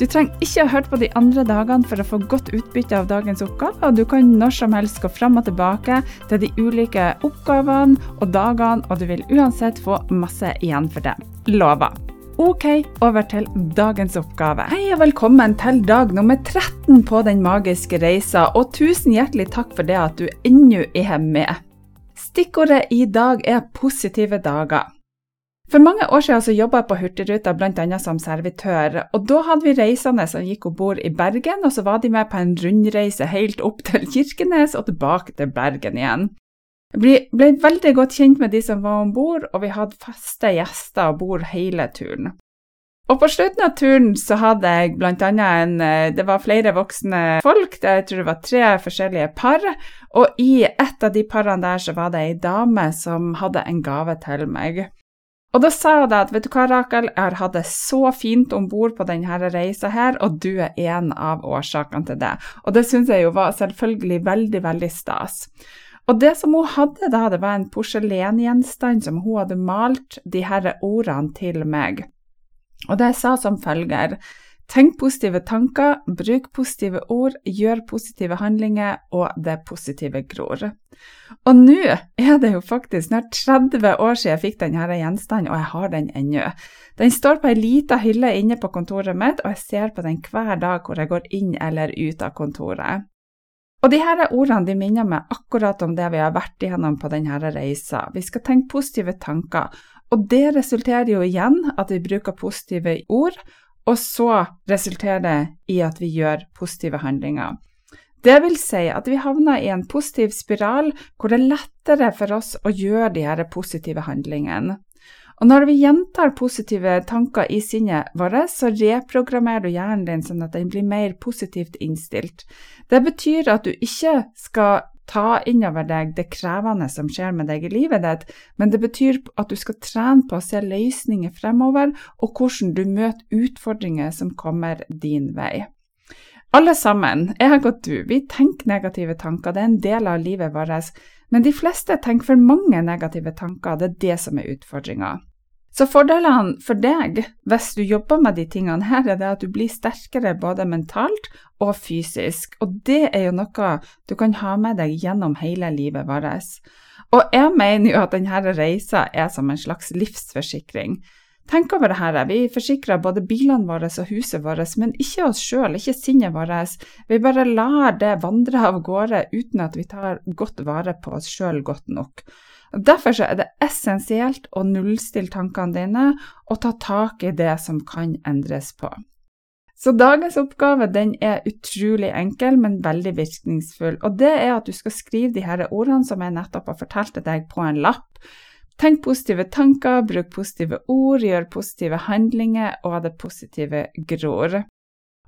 Du 0.00 0.06
trenger 0.08 0.32
ikke 0.42 0.64
ha 0.64 0.70
hørt 0.72 0.88
på 0.90 0.98
de 1.02 1.08
andre 1.18 1.44
dagene 1.46 1.86
for 1.88 2.00
å 2.00 2.06
få 2.06 2.18
godt 2.30 2.48
utbytte 2.56 2.96
av 2.96 3.10
dagens 3.10 3.42
oppgave, 3.44 3.76
og 3.84 3.98
du 3.98 4.04
kan 4.08 4.32
når 4.40 4.54
som 4.56 4.76
helst 4.76 5.02
gå 5.02 5.10
fram 5.12 5.36
og 5.38 5.46
tilbake 5.46 6.00
til 6.30 6.40
de 6.42 6.48
ulike 6.58 7.10
oppgavene 7.26 8.00
og 8.18 8.32
dagene, 8.34 8.82
og 8.88 9.02
du 9.02 9.06
vil 9.10 9.22
uansett 9.30 9.78
få 9.82 10.00
masse 10.10 10.54
igjen 10.64 10.88
for 10.92 11.04
det. 11.04 11.14
Lover. 11.52 11.92
Ok, 12.40 12.64
over 13.04 13.22
til 13.28 13.44
dagens 13.76 14.16
oppgave. 14.16 14.64
Hei 14.72 14.86
og 14.94 15.02
velkommen 15.02 15.52
til 15.60 15.82
dag 15.86 16.14
nummer 16.16 16.40
13 16.40 17.04
på 17.06 17.20
Den 17.26 17.44
magiske 17.44 18.00
reisa, 18.02 18.48
og 18.56 18.72
tusen 18.74 19.12
hjertelig 19.12 19.50
takk 19.52 19.76
for 19.76 19.86
det 19.86 20.00
at 20.00 20.16
du 20.18 20.26
ennå 20.48 20.86
er 20.96 21.18
med. 21.20 21.60
Stikkordet 22.18 22.88
i 22.90 23.04
dag 23.04 23.44
er 23.44 23.66
positive 23.76 24.40
dager. 24.40 24.88
For 25.72 25.80
mange 25.80 26.04
år 26.12 26.20
siden 26.20 26.42
så 26.44 26.52
jobba 26.52 26.82
jeg 26.82 26.88
på 26.90 26.96
Hurtigruta 27.00 27.52
bl.a. 27.56 27.98
som 27.98 28.18
servitør, 28.20 29.06
og 29.16 29.22
da 29.28 29.38
hadde 29.46 29.64
vi 29.64 29.72
reisende 29.78 30.26
som 30.28 30.44
gikk 30.44 30.66
om 30.68 30.74
bord 30.76 31.00
i 31.00 31.08
Bergen, 31.08 31.64
og 31.64 31.72
så 31.72 31.84
var 31.86 32.02
de 32.02 32.10
med 32.12 32.28
på 32.28 32.36
en 32.42 32.52
rundreise 32.60 33.24
helt 33.30 33.64
opp 33.64 33.80
til 33.88 34.04
Kirkenes 34.04 34.76
og 34.76 34.90
tilbake 34.90 35.32
til 35.38 35.48
Bergen 35.48 35.96
igjen. 35.96 36.28
Jeg 36.92 37.00
ble, 37.32 37.48
veldig 37.64 37.94
godt 37.96 38.12
kjent 38.12 38.42
med 38.42 38.52
de 38.52 38.60
som 38.60 38.84
var 38.84 39.00
om 39.06 39.16
bord, 39.16 39.48
og 39.54 39.64
vi 39.64 39.72
hadde 39.72 39.96
faste 39.96 40.52
gjester 40.52 41.14
om 41.14 41.20
bord 41.24 41.48
hele 41.54 41.88
turen. 41.96 42.34
Og 43.08 43.18
på 43.22 43.32
slutten 43.32 43.64
av 43.64 43.72
turen 43.76 44.12
så 44.16 44.36
hadde 44.44 44.68
jeg 44.68 44.96
blant 45.00 45.24
annet 45.24 45.64
en 45.64 45.72
eh, 45.82 46.12
Det 46.14 46.24
var 46.28 46.44
flere 46.44 46.70
voksne 46.76 47.40
folk, 47.44 47.80
jeg 47.80 48.04
tror 48.06 48.20
det 48.20 48.28
var 48.28 48.42
tre 48.44 48.78
forskjellige 48.84 49.32
par, 49.40 49.64
og 50.20 50.36
i 50.40 50.66
et 50.68 51.00
av 51.00 51.16
de 51.16 51.24
parene 51.24 51.64
der 51.64 51.80
så 51.80 51.96
var 51.96 52.12
det 52.12 52.26
ei 52.28 52.36
dame 52.36 52.90
som 52.92 53.32
hadde 53.40 53.64
en 53.64 53.80
gave 53.82 54.20
til 54.20 54.44
meg. 54.52 54.84
Og 55.52 55.60
da 55.60 55.68
sa 55.68 55.98
jeg 56.00 56.12
at 56.16 56.30
vet 56.32 56.46
du 56.46 56.52
hva, 56.54 56.64
Rakel, 56.70 57.10
jeg 57.10 57.20
har 57.20 57.36
hatt 57.36 57.56
det 57.58 57.66
så 57.68 58.06
fint 58.16 58.54
om 58.56 58.70
bord 58.72 58.94
på 58.96 59.04
denne 59.08 59.36
reisa 59.52 59.90
her, 59.92 60.16
og 60.24 60.38
du 60.40 60.62
er 60.64 60.72
en 60.80 61.10
av 61.12 61.44
årsakene 61.44 62.08
til 62.08 62.20
det. 62.22 62.32
Og 62.64 62.72
det 62.72 62.86
syns 62.88 63.12
jeg 63.12 63.26
jo 63.26 63.34
var 63.36 63.52
selvfølgelig 63.58 64.22
veldig, 64.24 64.62
veldig 64.64 64.90
stas. 64.92 65.42
Og 66.08 66.18
det 66.22 66.32
som 66.40 66.56
hun 66.56 66.70
hadde 66.72 67.10
da, 67.12 67.26
det 67.30 67.42
var 67.44 67.58
en 67.58 67.68
porselengjenstand 67.70 69.04
som 69.04 69.20
hun 69.26 69.42
hadde 69.42 69.60
malt 69.60 70.18
de 70.24 70.42
her 70.48 70.72
ordene 70.80 71.36
til 71.36 71.62
meg. 71.68 72.06
Og 72.88 72.96
det 72.98 73.12
sa 73.20 73.36
som 73.38 73.60
følger 73.62 74.16
Tenk 74.72 74.94
positive 74.96 75.42
tanker, 75.44 75.98
bruk 76.06 76.46
positive 76.56 77.02
ord, 77.12 77.34
gjør 77.44 77.82
positive 77.90 78.38
handlinger, 78.40 79.02
og 79.12 79.34
det 79.36 79.58
positive 79.68 80.22
gror. 80.24 80.62
Og 81.44 81.58
nå 81.58 81.76
er 81.92 82.38
det 82.40 82.54
jo 82.54 82.62
faktisk 82.64 83.10
snart 83.10 83.28
30 83.36 83.98
år 84.00 84.16
siden 84.16 84.30
jeg 84.32 84.42
fikk 84.46 84.58
denne 84.62 84.86
gjenstanden, 84.96 85.50
og 85.52 85.58
jeg 85.58 85.68
har 85.74 85.92
den 85.92 86.08
ennå. 86.16 86.46
Den 86.96 87.12
står 87.12 87.42
på 87.42 87.50
ei 87.50 87.58
lita 87.58 87.98
hylle 88.00 88.30
inne 88.38 88.56
på 88.56 88.70
kontoret 88.72 89.18
mitt, 89.18 89.42
og 89.44 89.52
jeg 89.52 89.60
ser 89.60 89.92
på 89.92 90.04
den 90.06 90.22
hver 90.24 90.56
dag 90.62 90.80
hvor 90.86 90.96
jeg 90.96 91.10
går 91.10 91.28
inn 91.36 91.52
eller 91.60 91.92
ut 91.92 92.24
av 92.24 92.32
kontoret. 92.38 93.04
Og 93.82 93.90
de 93.92 93.98
her 94.00 94.22
ordene 94.30 94.64
de 94.70 94.76
minner 94.78 95.04
meg 95.04 95.28
akkurat 95.34 95.82
om 95.84 95.92
det 95.98 96.08
vi 96.14 96.22
har 96.22 96.32
vært 96.32 96.64
igjennom 96.64 96.96
på 97.02 97.10
denne 97.12 97.42
reisa. 97.44 98.06
Vi 98.14 98.22
skal 98.24 98.44
tenke 98.46 98.72
positive 98.78 99.18
tanker, 99.20 99.68
og 100.14 100.24
det 100.30 100.54
resulterer 100.56 101.12
jo 101.12 101.20
igjen 101.26 101.58
at 101.76 101.92
vi 101.92 102.00
bruker 102.04 102.38
positive 102.38 103.02
ord, 103.12 103.36
og 103.86 103.98
så 103.98 104.44
resulterer 104.70 105.22
det 105.24 105.38
i 105.72 105.80
at 105.82 106.00
vi 106.00 106.10
gjør 106.14 106.46
positive 106.58 107.02
handlinger. 107.02 107.58
Det 108.22 108.36
vil 108.44 108.54
si 108.60 108.86
at 108.86 109.08
vi 109.10 109.18
havner 109.18 109.58
i 109.58 109.70
en 109.74 109.82
positiv 109.90 110.30
spiral 110.34 110.92
hvor 111.18 111.32
det 111.32 111.40
er 111.40 111.48
lettere 111.56 112.12
for 112.14 112.38
oss 112.38 112.54
å 112.62 112.70
gjøre 112.70 113.10
de 113.16 113.26
her 113.26 113.42
positive 113.50 114.04
handlingene. 114.06 114.78
Og 115.42 115.48
når 115.50 115.64
vi 115.66 115.80
gjentar 115.80 116.36
positive 116.38 117.00
tanker 117.08 117.48
i 117.50 117.58
sinnet 117.64 118.12
vårt, 118.14 118.46
så 118.52 118.70
reprogrammerer 118.70 119.64
du 119.64 119.72
hjernen 119.72 120.04
din 120.06 120.22
sånn 120.22 120.44
at 120.46 120.54
den 120.54 120.68
blir 120.70 120.86
mer 120.86 121.16
positivt 121.18 121.74
innstilt. 121.82 122.44
Det 122.86 123.00
betyr 123.02 123.50
at 123.50 123.66
du 123.66 123.72
ikke 123.74 124.20
skal 124.38 124.84
ta 125.10 125.40
innover 125.46 125.86
deg 125.88 126.14
det 126.16 126.28
krevende 126.32 126.88
som 126.92 127.08
skjer 127.10 127.34
med 127.36 127.50
deg 127.50 127.66
i 127.66 127.72
livet 127.72 128.04
ditt, 128.04 128.24
men 128.56 128.72
det 128.72 128.80
betyr 128.82 129.20
at 129.40 129.50
du 129.50 129.58
skal 129.58 129.78
trene 129.82 130.26
på 130.28 130.38
å 130.38 130.44
se 130.44 130.62
løsninger 130.62 131.34
fremover, 131.36 131.94
og 132.22 132.38
hvordan 132.38 132.74
du 132.76 132.84
møter 132.86 133.42
utfordringer 133.44 134.12
som 134.14 134.34
kommer 134.38 134.84
din 134.88 135.32
vei. 135.36 135.66
Alle 136.52 136.74
sammen, 136.76 137.30
jeg 137.40 137.62
og 137.64 137.80
du, 137.80 138.02
vi 138.04 138.20
tenker 138.28 138.68
negative 138.68 139.16
tanker, 139.16 139.54
det 139.54 139.62
er 139.62 139.70
en 139.70 139.80
del 139.80 140.08
av 140.10 140.20
livet 140.20 140.52
vårt, 140.52 140.92
men 141.32 141.44
de 141.46 141.52
fleste 141.56 141.96
tenker 142.04 142.34
for 142.34 142.36
mange 142.36 142.82
negative 142.84 143.32
tanker, 143.32 143.78
det 143.80 143.88
er 143.88 144.00
det 144.04 144.18
som 144.20 144.38
er 144.38 144.50
utfordringa. 144.52 145.14
Så 145.72 145.86
fordelene 145.88 146.58
for 146.60 146.76
deg 146.76 147.22
hvis 147.48 147.70
du 147.78 147.80
jobber 147.82 148.20
med 148.20 148.36
de 148.36 148.44
tingene 148.50 148.90
her, 148.90 149.06
er 149.08 149.16
det 149.16 149.28
at 149.28 149.44
du 149.44 149.48
blir 149.52 149.72
sterkere 149.72 150.34
både 150.36 150.66
mentalt 150.68 151.30
og 151.64 151.72
fysisk, 151.80 152.58
og 152.60 152.76
det 152.84 153.06
er 153.14 153.30
jo 153.30 153.36
noe 153.38 153.72
du 154.10 154.16
kan 154.18 154.36
ha 154.42 154.58
med 154.60 154.76
deg 154.82 154.98
gjennom 155.00 155.38
hele 155.40 155.72
livet 155.72 156.04
vårt. 156.08 156.60
Og 157.12 157.32
jeg 157.32 157.56
mener 157.56 157.92
jo 157.92 158.04
at 158.04 158.12
denne 158.12 158.54
reisa 158.56 159.06
er 159.12 159.32
som 159.32 159.50
en 159.52 159.60
slags 159.60 159.92
livsforsikring. 159.96 161.00
Tenk 161.50 161.72
over 161.74 161.90
det 161.90 161.98
her, 161.98 162.16
vi 162.28 162.46
forsikrer 162.52 163.00
både 163.02 163.24
bilene 163.26 163.66
våre 163.66 163.88
og 163.88 164.12
huset 164.12 164.44
vårt, 164.44 164.76
men 164.78 164.94
ikke 165.00 165.26
oss 165.26 165.40
sjøl, 165.42 165.76
ikke 165.76 165.96
sinnet 165.96 166.36
vårt. 166.36 166.84
Vi 167.08 167.18
bare 167.20 167.48
lar 167.48 167.98
det 168.00 168.14
vandre 168.22 168.62
av 168.68 168.80
gårde 168.84 169.26
uten 169.32 169.64
at 169.64 169.76
vi 169.76 169.88
tar 169.88 170.20
godt 170.24 170.62
vare 170.68 170.94
på 171.02 171.16
oss 171.18 171.28
sjøl 171.32 171.60
godt 171.66 171.88
nok. 171.88 172.24
Derfor 172.72 173.18
er 173.20 173.36
det 173.36 173.50
essensielt 173.60 174.48
å 174.56 174.64
nullstille 174.64 175.32
tankene 175.32 175.76
dine 175.76 176.04
og 176.48 176.60
ta 176.64 176.72
tak 176.80 177.24
i 177.24 177.32
det 177.36 177.58
som 177.60 177.82
kan 177.84 178.16
endres 178.28 178.72
på. 178.76 178.90
Så 179.82 179.90
dagens 179.98 180.36
oppgave 180.38 180.86
er 180.94 181.42
utrolig 181.48 182.12
enkel, 182.14 182.56
men 182.56 182.78
veldig 182.84 183.16
virkningsfull. 183.16 183.96
Og 184.06 184.14
det 184.20 184.30
er 184.30 184.52
at 184.54 184.68
du 184.68 184.72
skal 184.72 184.94
skrive 184.94 185.32
de 185.34 185.42
her 185.42 185.66
ordene 185.70 186.06
som 186.06 186.22
jeg 186.22 186.36
nettopp 186.36 186.70
har 186.70 186.78
fortalt 186.78 187.18
deg, 187.18 187.48
på 187.50 187.64
en 187.66 187.80
lapp. 187.82 188.20
Tenk 188.78 189.02
positive 189.02 189.48
tanker, 189.50 190.04
bruk 190.06 190.30
positive 190.30 190.78
ord, 190.86 191.26
gjør 191.26 191.48
positive 191.50 191.98
handlinger, 192.06 192.78
og 192.86 193.02
det 193.02 193.16
positive 193.18 193.88
gror. 194.06 194.62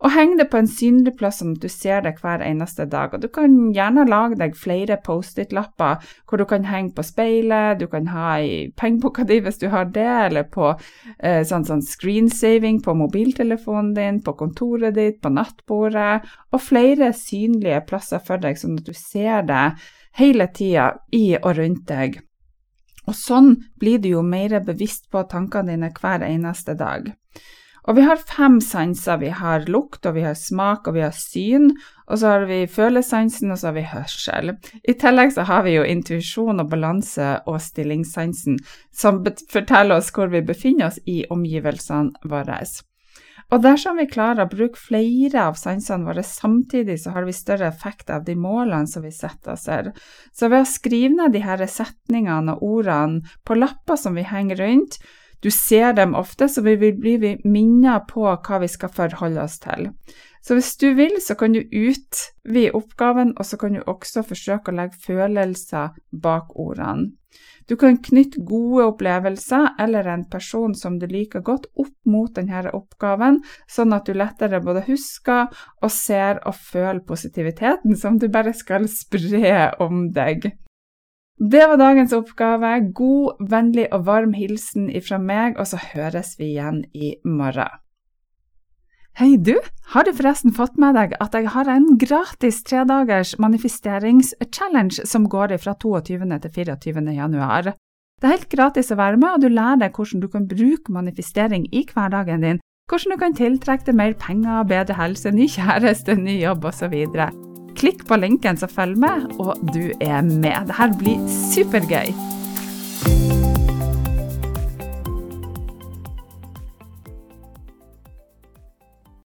Og 0.02 0.10
heng 0.10 0.34
det 0.36 0.48
på 0.50 0.58
en 0.58 0.68
synlig 0.68 1.14
plass 1.16 1.38
sånn 1.40 1.54
at 1.54 1.62
du 1.62 1.70
ser 1.70 2.02
det 2.04 2.16
hver 2.18 2.42
eneste 2.44 2.84
dag. 2.90 3.14
Og 3.14 3.22
du 3.22 3.28
kan 3.32 3.54
gjerne 3.72 4.04
lage 4.08 4.36
deg 4.40 4.56
flere 4.58 4.98
Post-It-lapper 5.04 6.02
hvor 6.26 6.40
du 6.40 6.44
kan 6.50 6.66
henge 6.68 6.92
på 6.96 7.04
speilet, 7.06 7.78
du 7.78 7.86
kan 7.88 8.10
ha 8.12 8.34
i 8.42 8.66
pengeboka 8.76 9.24
di 9.28 9.38
hvis 9.44 9.62
du 9.62 9.68
har 9.72 9.88
det, 9.94 10.10
eller 10.26 10.48
på 10.50 10.72
eh, 10.74 11.40
sånn, 11.46 11.64
sånn 11.68 11.84
screensaving 11.86 12.82
på 12.84 12.96
mobiltelefonen 12.98 13.94
din, 13.96 14.20
på 14.24 14.36
kontoret 14.42 14.98
ditt, 14.98 15.22
på 15.22 15.32
nattbordet, 15.32 16.26
og 16.52 16.60
flere 16.60 17.14
synlige 17.16 17.84
plasser 17.88 18.20
for 18.24 18.42
deg, 18.42 18.60
sånn 18.60 18.80
at 18.82 18.90
du 18.90 18.94
ser 18.98 19.46
det 19.48 19.64
hele 20.18 20.50
tida 20.52 20.90
i 21.14 21.26
og 21.38 21.52
rundt 21.56 21.86
deg. 21.88 22.20
Og 23.08 23.16
sånn 23.16 23.54
blir 23.80 24.00
du 24.00 24.10
jo 24.14 24.22
mer 24.26 24.58
bevisst 24.64 25.10
på 25.12 25.24
tankene 25.30 25.74
dine 25.74 25.92
hver 25.96 26.24
eneste 26.24 26.76
dag. 26.78 27.12
Og 27.84 27.98
vi 27.98 28.04
har 28.06 28.16
fem 28.16 28.60
sanser. 28.64 29.18
Vi 29.20 29.28
har 29.28 29.66
lukt, 29.68 30.06
og 30.06 30.16
vi 30.16 30.24
har 30.24 30.36
smak, 30.38 30.88
og 30.88 30.96
vi 30.96 31.02
har 31.04 31.12
syn. 31.16 31.68
Og 32.08 32.20
så 32.20 32.32
har 32.32 32.46
vi 32.48 32.62
følesansen, 32.70 33.52
og 33.52 33.60
så 33.60 33.70
har 33.70 33.76
vi 33.76 33.84
hørsel. 33.90 34.54
I 34.88 34.96
tillegg 35.00 35.34
så 35.36 35.44
har 35.48 35.66
vi 35.66 35.76
jo 35.76 35.84
intuisjon 35.84 36.64
og 36.64 36.70
balanse 36.72 37.34
og 37.50 37.60
stillingssansen, 37.60 38.58
som 38.92 39.20
forteller 39.52 40.00
oss 40.00 40.10
hvor 40.16 40.32
vi 40.32 40.44
befinner 40.44 40.88
oss 40.88 41.00
i 41.04 41.22
omgivelsene 41.32 42.28
våre. 42.30 42.62
Og 43.52 43.60
dersom 43.62 43.98
vi 44.00 44.06
klarer 44.08 44.46
å 44.46 44.50
bruke 44.50 44.80
flere 44.80 45.42
av 45.50 45.58
sansene 45.60 46.08
våre 46.08 46.24
samtidig, 46.24 46.96
så 47.02 47.12
har 47.14 47.26
vi 47.26 47.36
større 47.36 47.68
effekt 47.68 48.08
av 48.10 48.24
de 48.24 48.36
målene 48.40 48.88
som 48.88 49.04
vi 49.04 49.12
setter 49.12 49.52
oss 49.52 49.66
her. 49.68 49.92
Så 50.32 50.48
ved 50.48 50.64
å 50.64 50.70
skrive 50.70 51.12
ned 51.18 51.36
de 51.36 51.44
her 51.44 51.60
setningene 51.68 52.56
og 52.56 52.64
ordene 52.80 53.36
på 53.44 53.58
lapper 53.58 54.00
som 54.00 54.16
vi 54.16 54.24
henger 54.26 54.62
rundt, 54.64 54.98
du 55.44 55.50
ser 55.52 55.92
dem 55.92 56.14
ofte, 56.16 56.48
så 56.48 56.62
vi 56.64 56.76
vil 56.80 56.94
bli 56.96 57.34
minnet 57.44 58.06
på 58.08 58.24
hva 58.24 58.60
vi 58.62 58.70
skal 58.72 58.92
forholde 58.92 59.42
oss 59.44 59.58
til. 59.60 59.90
Så 60.44 60.56
hvis 60.56 60.74
du 60.80 60.90
vil, 60.96 61.18
så 61.24 61.36
kan 61.40 61.52
du 61.52 61.60
utvide 61.60 62.72
oppgaven, 62.76 63.34
og 63.36 63.46
så 63.48 63.58
kan 63.60 63.76
du 63.76 63.82
også 63.88 64.24
forsøke 64.24 64.72
å 64.72 64.76
legge 64.76 65.00
følelser 65.04 65.92
bak 66.24 66.56
ordene. 66.56 67.12
Du 67.68 67.78
kan 67.80 67.96
knytte 67.96 68.42
gode 68.44 68.84
opplevelser 68.90 69.70
eller 69.80 70.08
en 70.12 70.26
person 70.30 70.74
som 70.76 70.98
du 71.00 71.06
liker 71.08 71.40
godt, 71.44 71.64
opp 71.80 71.94
mot 72.04 72.28
denne 72.36 72.68
oppgaven, 72.76 73.40
sånn 73.70 73.96
at 73.96 74.04
du 74.04 74.12
lettere 74.16 74.60
både 74.64 74.84
husker 74.88 75.48
og 75.80 75.92
ser 75.92 76.42
og 76.44 76.58
føler 76.60 77.00
positiviteten 77.08 77.96
som 77.96 78.20
du 78.20 78.28
bare 78.28 78.52
skal 78.56 78.84
spre 78.92 79.72
om 79.80 80.10
deg. 80.12 80.52
Det 81.38 81.66
var 81.66 81.76
dagens 81.76 82.12
oppgave. 82.14 82.76
God, 82.94 83.40
vennlig 83.50 83.88
og 83.92 84.04
varm 84.06 84.34
hilsen 84.38 84.86
ifra 84.90 85.18
meg, 85.18 85.58
og 85.58 85.66
så 85.66 85.80
høres 85.82 86.36
vi 86.38 86.52
igjen 86.52 86.84
i 86.94 87.16
morgen. 87.26 87.80
Hei, 89.18 89.36
du! 89.38 89.54
Har 89.94 90.06
du 90.06 90.10
forresten 90.14 90.54
fått 90.54 90.78
med 90.80 90.96
deg 90.98 91.12
at 91.22 91.34
jeg 91.38 91.50
har 91.54 91.68
en 91.70 91.84
gratis 92.02 92.62
tredagers 92.66 93.36
manifesteringschallenge 93.38 95.06
som 95.06 95.28
går 95.30 95.54
fra 95.62 95.76
22. 95.78 96.18
til 96.42 96.50
24. 96.50 97.04
januar? 97.14 97.74
Det 98.18 98.26
er 98.26 98.34
helt 98.34 98.50
gratis 98.50 98.90
å 98.90 98.98
være 98.98 99.18
med, 99.18 99.36
og 99.36 99.42
du 99.42 99.54
lærer 99.54 99.84
deg 99.84 99.94
hvordan 99.94 100.22
du 100.22 100.28
kan 100.30 100.50
bruke 100.50 100.90
manifestering 100.90 101.66
i 101.70 101.86
hverdagen 101.94 102.42
din, 102.42 102.62
hvordan 102.90 103.14
du 103.14 103.22
kan 103.22 103.38
tiltrekke 103.38 103.86
deg 103.90 103.98
mer 104.02 104.18
penger, 104.18 104.66
bedre 104.66 104.98
helse, 104.98 105.30
ny 105.30 105.46
kjæreste, 105.46 106.18
ny 106.18 106.40
jobb 106.42 106.70
osv. 106.70 106.94
Klikk 107.74 108.06
på 108.08 108.16
linken 108.20 108.56
som 108.60 108.70
følger 108.70 109.00
med, 109.02 109.26
og 109.42 109.58
du 109.74 109.90
er 110.00 110.22
med. 110.22 110.70
Dette 110.70 110.88
blir 111.00 111.20
supergøy! 111.50 112.14